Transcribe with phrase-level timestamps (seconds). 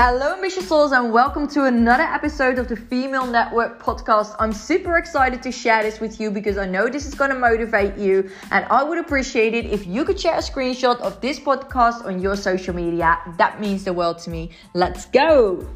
[0.00, 4.36] Hello, ambitious souls, and welcome to another episode of the Female Network podcast.
[4.38, 7.36] I'm super excited to share this with you because I know this is going to
[7.36, 11.40] motivate you, and I would appreciate it if you could share a screenshot of this
[11.40, 13.18] podcast on your social media.
[13.38, 14.52] That means the world to me.
[14.72, 15.66] Let's go!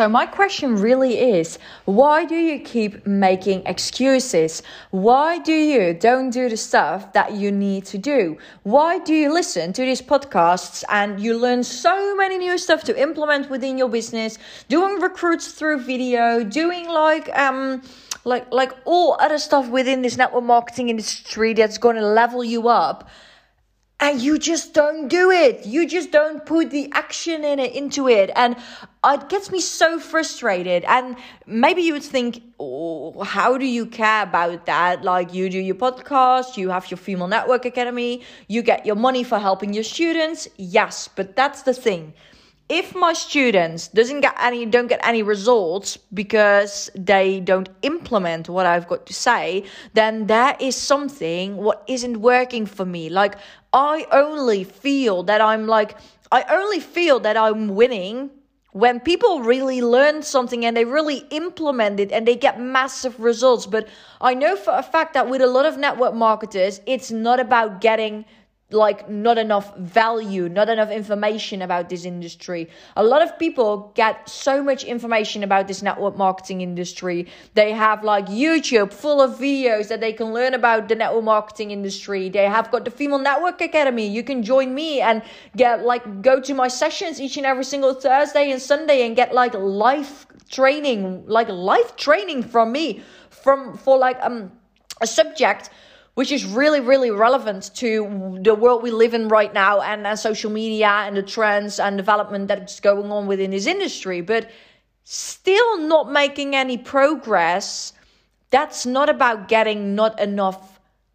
[0.00, 4.62] So, my question really is why do you keep making excuses?
[4.92, 8.38] Why do you don't do the stuff that you need to do?
[8.62, 12.98] Why do you listen to these podcasts and you learn so many new stuff to
[12.98, 14.38] implement within your business,
[14.70, 17.82] doing recruits through video, doing like, um,
[18.24, 22.68] like, like all other stuff within this network marketing industry that's going to level you
[22.68, 23.10] up?
[24.00, 25.66] And you just don't do it.
[25.66, 28.56] You just don't put the action in it into it, and
[29.04, 30.84] uh, it gets me so frustrated.
[30.84, 35.04] And maybe you would think, oh, how do you care about that?
[35.04, 39.22] Like you do your podcast, you have your female network academy, you get your money
[39.22, 40.48] for helping your students.
[40.56, 42.14] Yes, but that's the thing
[42.70, 48.64] if my students doesn't get any don't get any results because they don't implement what
[48.64, 53.10] I've got to say, then there is something what isn't working for me.
[53.10, 53.34] Like
[53.72, 55.96] I only feel that I'm like
[56.30, 58.30] I only feel that I'm winning
[58.72, 63.66] when people really learn something and they really implement it and they get massive results.
[63.66, 63.88] But
[64.20, 67.80] I know for a fact that with a lot of network marketers, it's not about
[67.80, 68.26] getting
[68.72, 72.68] like not enough value, not enough information about this industry.
[72.96, 77.26] A lot of people get so much information about this network marketing industry.
[77.54, 81.70] They have like YouTube full of videos that they can learn about the network marketing
[81.70, 82.28] industry.
[82.28, 84.06] They have got the Female Network Academy.
[84.06, 85.22] You can join me and
[85.56, 89.34] get like go to my sessions each and every single Thursday and Sunday and get
[89.34, 94.52] like life training, like life training from me from for like um
[95.00, 95.70] a subject
[96.14, 100.50] which is really, really relevant to the world we live in right now and, social
[100.50, 104.20] media and the trends and development that's going on within this industry.
[104.20, 104.50] But
[105.04, 107.92] still not making any progress,
[108.50, 110.69] that's not about getting not enough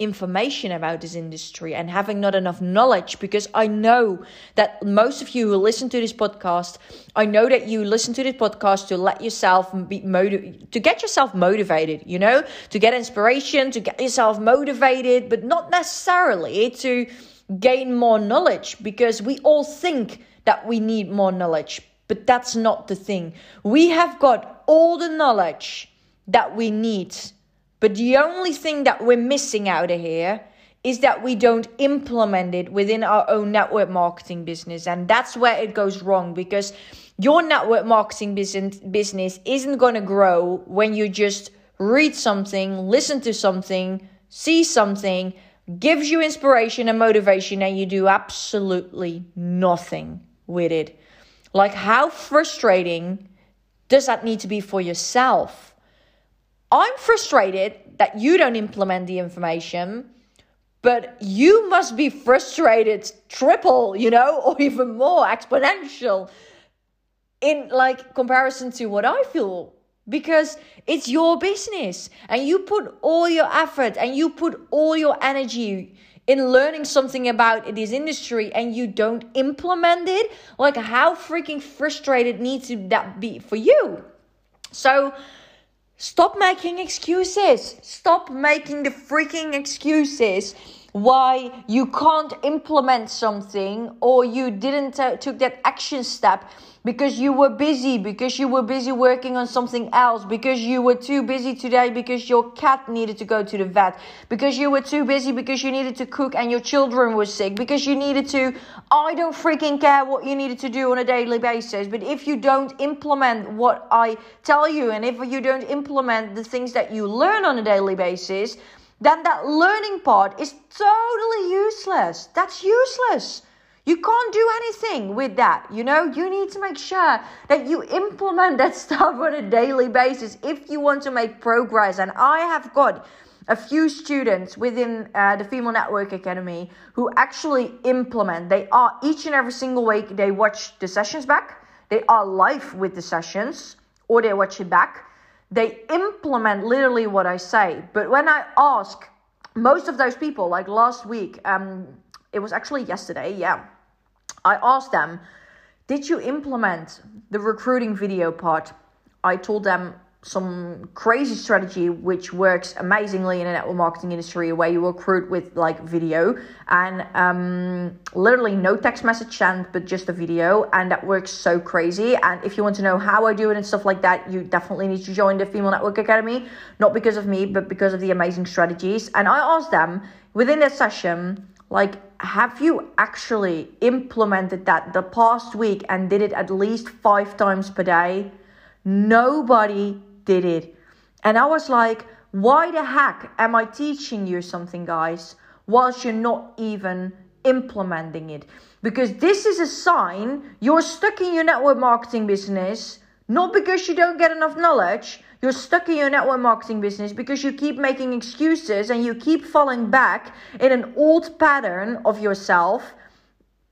[0.00, 4.24] information about this industry and having not enough knowledge because I know
[4.54, 6.78] that most of you who listen to this podcast,
[7.14, 11.02] I know that you listen to this podcast to let yourself be motiv- to get
[11.02, 17.06] yourself motivated, you know, to get inspiration, to get yourself motivated, but not necessarily to
[17.58, 22.88] gain more knowledge because we all think that we need more knowledge, but that's not
[22.88, 23.34] the thing.
[23.62, 25.92] We have got all the knowledge
[26.26, 27.14] that we need
[27.80, 30.40] but the only thing that we're missing out of here
[30.82, 34.86] is that we don't implement it within our own network marketing business.
[34.86, 36.72] And that's where it goes wrong because
[37.18, 43.20] your network marketing business, business isn't going to grow when you just read something, listen
[43.22, 45.34] to something, see something,
[45.78, 50.98] gives you inspiration and motivation, and you do absolutely nothing with it.
[51.52, 53.28] Like, how frustrating
[53.88, 55.69] does that need to be for yourself?
[56.72, 60.10] I'm frustrated that you don't implement the information,
[60.82, 66.30] but you must be frustrated triple, you know, or even more exponential
[67.40, 69.72] in like comparison to what I feel.
[70.08, 75.16] Because it's your business and you put all your effort and you put all your
[75.22, 75.94] energy
[76.26, 82.40] in learning something about this industry and you don't implement it like how freaking frustrated
[82.40, 84.02] needs to that be for you?
[84.72, 85.12] So
[86.02, 87.76] Stop making excuses.
[87.82, 90.54] Stop making the freaking excuses
[90.92, 96.50] why you can't implement something or you didn't uh, took that action step
[96.84, 100.94] because you were busy, because you were busy working on something else, because you were
[100.94, 103.98] too busy today because your cat needed to go to the vet,
[104.30, 107.54] because you were too busy because you needed to cook and your children were sick,
[107.54, 108.54] because you needed to,
[108.90, 111.86] I don't freaking care what you needed to do on a daily basis.
[111.86, 116.44] But if you don't implement what I tell you and if you don't implement the
[116.44, 118.56] things that you learn on a daily basis,
[119.00, 122.28] then that learning part is totally useless.
[122.34, 123.42] That's useless.
[123.86, 126.04] You can't do anything with that, you know?
[126.04, 127.18] You need to make sure
[127.48, 131.98] that you implement that stuff on a daily basis if you want to make progress.
[131.98, 133.06] And I have got
[133.48, 138.48] a few students within uh, the Female Network Academy who actually implement.
[138.48, 142.74] They are each and every single week, they watch the sessions back, they are live
[142.74, 143.76] with the sessions,
[144.08, 145.09] or they watch it back.
[145.50, 147.82] They implement literally what I say.
[147.92, 149.08] But when I ask
[149.54, 151.86] most of those people, like last week, um,
[152.32, 153.64] it was actually yesterday, yeah.
[154.44, 155.20] I asked them,
[155.86, 158.72] Did you implement the recruiting video part?
[159.24, 164.68] I told them some crazy strategy which works amazingly in the network marketing industry where
[164.68, 166.36] you recruit with like video
[166.68, 171.58] and um, literally no text message sent but just a video and that works so
[171.58, 172.16] crazy.
[172.16, 174.42] And if you want to know how i do it and stuff like that you
[174.42, 176.46] definitely need to join the female network academy.
[176.78, 179.08] Not because of me but because of the amazing strategies.
[179.14, 180.02] And i asked them
[180.34, 186.34] within that session like have you actually implemented that the past week and did it
[186.34, 188.30] at least five times per day?
[188.84, 189.98] Nobody
[190.30, 190.74] did it.
[191.24, 195.34] And I was like, why the heck am I teaching you something, guys,
[195.66, 197.12] whilst you're not even
[197.42, 198.44] implementing it?
[198.80, 200.28] Because this is a sign
[200.60, 205.20] you're stuck in your network marketing business, not because you don't get enough knowledge.
[205.42, 209.44] You're stuck in your network marketing business because you keep making excuses and you keep
[209.44, 212.82] falling back in an old pattern of yourself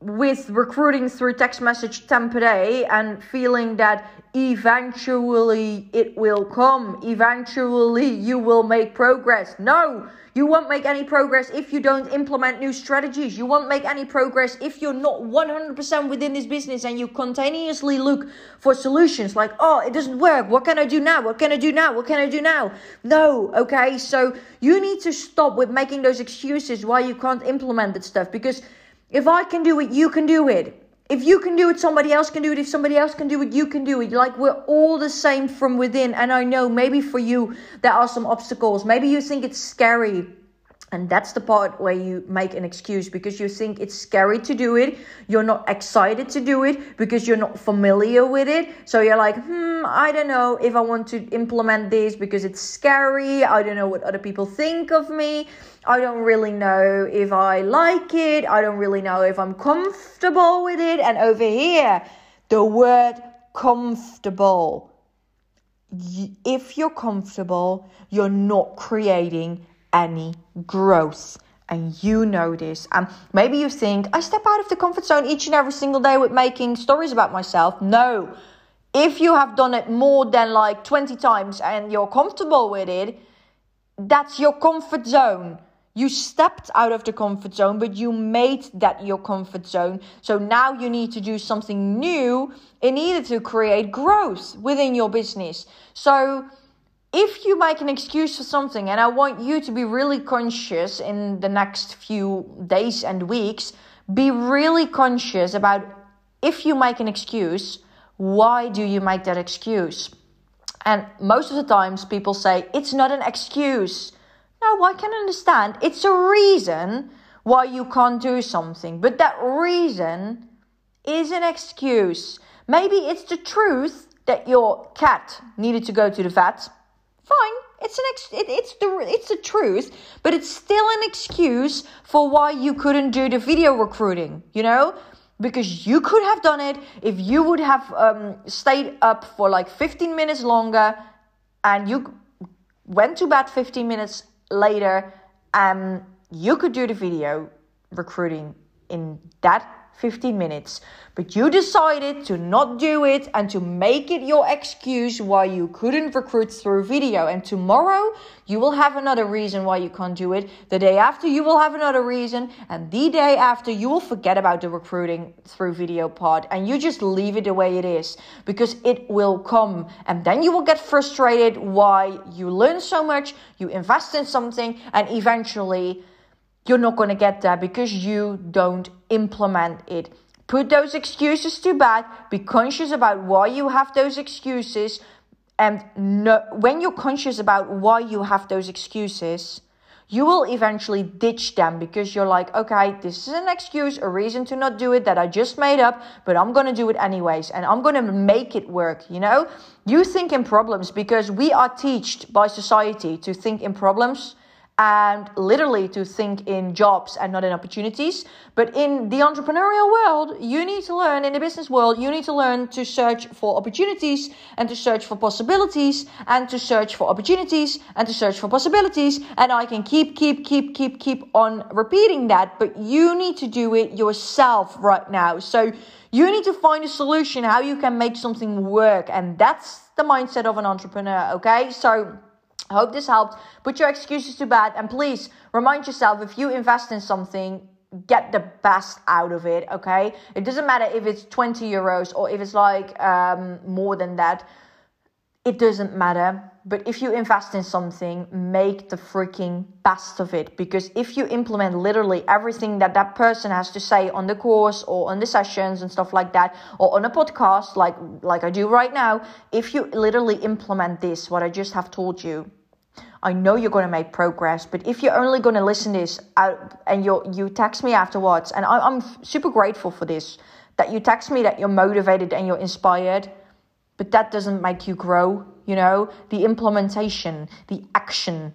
[0.00, 7.00] with recruiting through text message 10 per day and feeling that eventually it will come.
[7.02, 9.54] Eventually you will make progress.
[9.58, 13.38] No, you won't make any progress if you don't implement new strategies.
[13.38, 17.98] You won't make any progress if you're not 100% within this business and you continuously
[17.98, 18.28] look
[18.58, 20.50] for solutions like, oh, it doesn't work.
[20.50, 21.22] What can I do now?
[21.22, 21.94] What can I do now?
[21.94, 22.70] What can I do now?
[23.02, 23.96] No, okay?
[23.96, 28.30] So you need to stop with making those excuses why you can't implement that stuff
[28.30, 28.60] because
[29.10, 30.82] if I can do it, you can do it.
[31.08, 32.58] If you can do it, somebody else can do it.
[32.58, 34.10] If somebody else can do it, you can do it.
[34.10, 36.14] Like we're all the same from within.
[36.14, 38.84] And I know maybe for you, there are some obstacles.
[38.84, 40.26] Maybe you think it's scary.
[40.92, 44.54] And that's the part where you make an excuse because you think it's scary to
[44.54, 44.98] do it.
[45.26, 48.68] You're not excited to do it because you're not familiar with it.
[48.84, 52.60] So you're like, hmm, I don't know if I want to implement this because it's
[52.60, 53.42] scary.
[53.42, 55.48] I don't know what other people think of me.
[55.86, 58.48] I don't really know if I like it.
[58.48, 61.00] I don't really know if I'm comfortable with it.
[61.00, 62.00] And over here,
[62.48, 63.14] the word
[63.54, 64.92] comfortable.
[66.44, 69.66] If you're comfortable, you're not creating
[69.96, 70.34] any
[70.66, 71.38] growth.
[71.68, 72.86] And you know this.
[72.92, 76.00] And maybe you think, I step out of the comfort zone each and every single
[76.00, 77.82] day with making stories about myself.
[77.82, 78.36] No.
[78.94, 83.18] If you have done it more than like 20 times and you're comfortable with it,
[83.98, 85.58] that's your comfort zone.
[85.94, 90.00] You stepped out of the comfort zone, but you made that your comfort zone.
[90.20, 95.10] So now you need to do something new in order to create growth within your
[95.10, 95.66] business.
[95.94, 96.44] So
[97.16, 101.00] if you make an excuse for something, and I want you to be really conscious
[101.00, 103.72] in the next few days and weeks,
[104.12, 105.82] be really conscious about
[106.42, 107.78] if you make an excuse,
[108.18, 110.10] why do you make that excuse?
[110.84, 114.12] And most of the times people say, it's not an excuse.
[114.60, 115.78] No, I can understand.
[115.80, 117.10] It's a reason
[117.44, 120.48] why you can't do something, but that reason
[121.02, 122.38] is an excuse.
[122.68, 126.68] Maybe it's the truth that your cat needed to go to the vet
[127.26, 127.56] fine.
[127.82, 129.92] It's an ex- it, it's the it's the truth,
[130.22, 134.42] but it's still an excuse for why you couldn't do the video recruiting.
[134.54, 134.94] You know,
[135.40, 139.68] because you could have done it if you would have um, stayed up for like
[139.68, 140.96] 15 minutes longer,
[141.64, 142.14] and you
[142.86, 145.12] went to bed 15 minutes later,
[145.52, 147.50] and you could do the video
[147.92, 148.54] recruiting
[148.88, 150.80] in that 15 minutes.
[151.14, 155.68] But you decided to not do it and to make it your excuse why you
[155.68, 157.26] couldn't recruit through video.
[157.26, 158.12] And tomorrow
[158.44, 160.50] you will have another reason why you can't do it.
[160.68, 162.50] The day after you will have another reason.
[162.68, 166.78] And the day after you will forget about the recruiting through video part and you
[166.78, 169.88] just leave it the way it is because it will come.
[170.04, 174.78] And then you will get frustrated why you learn so much, you invest in something,
[174.92, 176.04] and eventually
[176.68, 180.10] you're not going to get there because you don't implement it.
[180.46, 182.04] Put those excuses to bed.
[182.30, 185.00] Be conscious about why you have those excuses.
[185.58, 189.60] And no, when you're conscious about why you have those excuses,
[190.08, 194.44] you will eventually ditch them because you're like, okay, this is an excuse, a reason
[194.44, 197.50] to not do it that I just made up, but I'm gonna do it anyways
[197.50, 199.48] and I'm gonna make it work, you know?
[199.84, 204.36] You think in problems because we are taught by society to think in problems
[204.78, 208.26] and literally to think in jobs and not in opportunities.
[208.54, 212.24] But in the entrepreneurial world, you need to learn, in the business world, you need
[212.24, 217.08] to learn to search for opportunities and to search for possibilities and to search for
[217.08, 219.20] opportunities and to search for possibilities.
[219.38, 223.46] And I can keep, keep, keep, keep, keep on repeating that, but you need to
[223.46, 225.38] do it yourself right now.
[225.38, 225.72] So
[226.10, 229.08] you need to find a solution how you can make something work.
[229.08, 231.70] And that's the mindset of an entrepreneur, okay?
[231.70, 232.18] So,
[232.70, 233.38] I hope this helped.
[233.62, 237.68] Put your excuses to bed and please remind yourself if you invest in something,
[238.06, 240.14] get the best out of it, okay?
[240.34, 244.44] It doesn't matter if it's 20 euros or if it's like um, more than that.
[245.44, 246.42] it doesn't matter.
[246.64, 250.56] But if you invest in something, make the freaking best of it.
[250.56, 254.82] Because if you implement literally everything that that person has to say on the course
[254.82, 258.50] or on the sessions and stuff like that, or on a podcast like like I
[258.50, 262.50] do right now, if you literally implement this, what I just have told you,
[263.22, 266.00] I know you're going to make progress, but if you're only going to listen to
[266.00, 270.38] this out and you you text me afterwards, and I, I'm super grateful for this,
[270.76, 273.30] that you text me that you're motivated and you're inspired,
[273.96, 275.44] but that doesn't make you grow.
[275.66, 278.54] You know, the implementation, the action,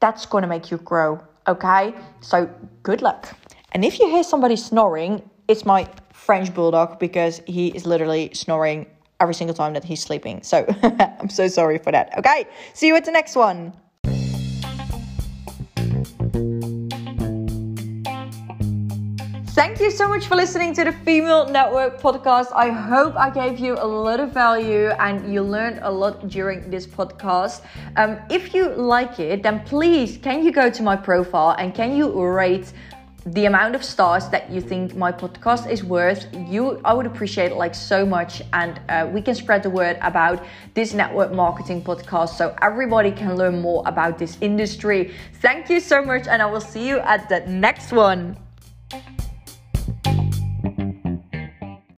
[0.00, 1.20] that's going to make you grow.
[1.46, 2.50] Okay, so
[2.82, 3.36] good luck.
[3.72, 8.86] And if you hear somebody snoring, it's my French bulldog because he is literally snoring
[9.20, 10.42] every single time that he's sleeping.
[10.42, 10.66] So
[11.20, 12.16] I'm so sorry for that.
[12.18, 13.72] Okay, see you at the next one.
[19.58, 22.52] Thank you so much for listening to the Female Network podcast.
[22.54, 26.70] I hope I gave you a lot of value and you learned a lot during
[26.70, 27.62] this podcast.
[27.96, 31.96] Um, if you like it, then please can you go to my profile and can
[31.96, 32.72] you rate
[33.32, 37.52] the amount of stars that you think my podcast is worth you i would appreciate
[37.52, 38.42] it like so much.
[38.52, 40.44] And uh, we can spread the word about
[40.74, 45.12] this network marketing podcast so everybody can learn more about this industry.
[45.40, 48.36] Thank you so much and i will see you at the next one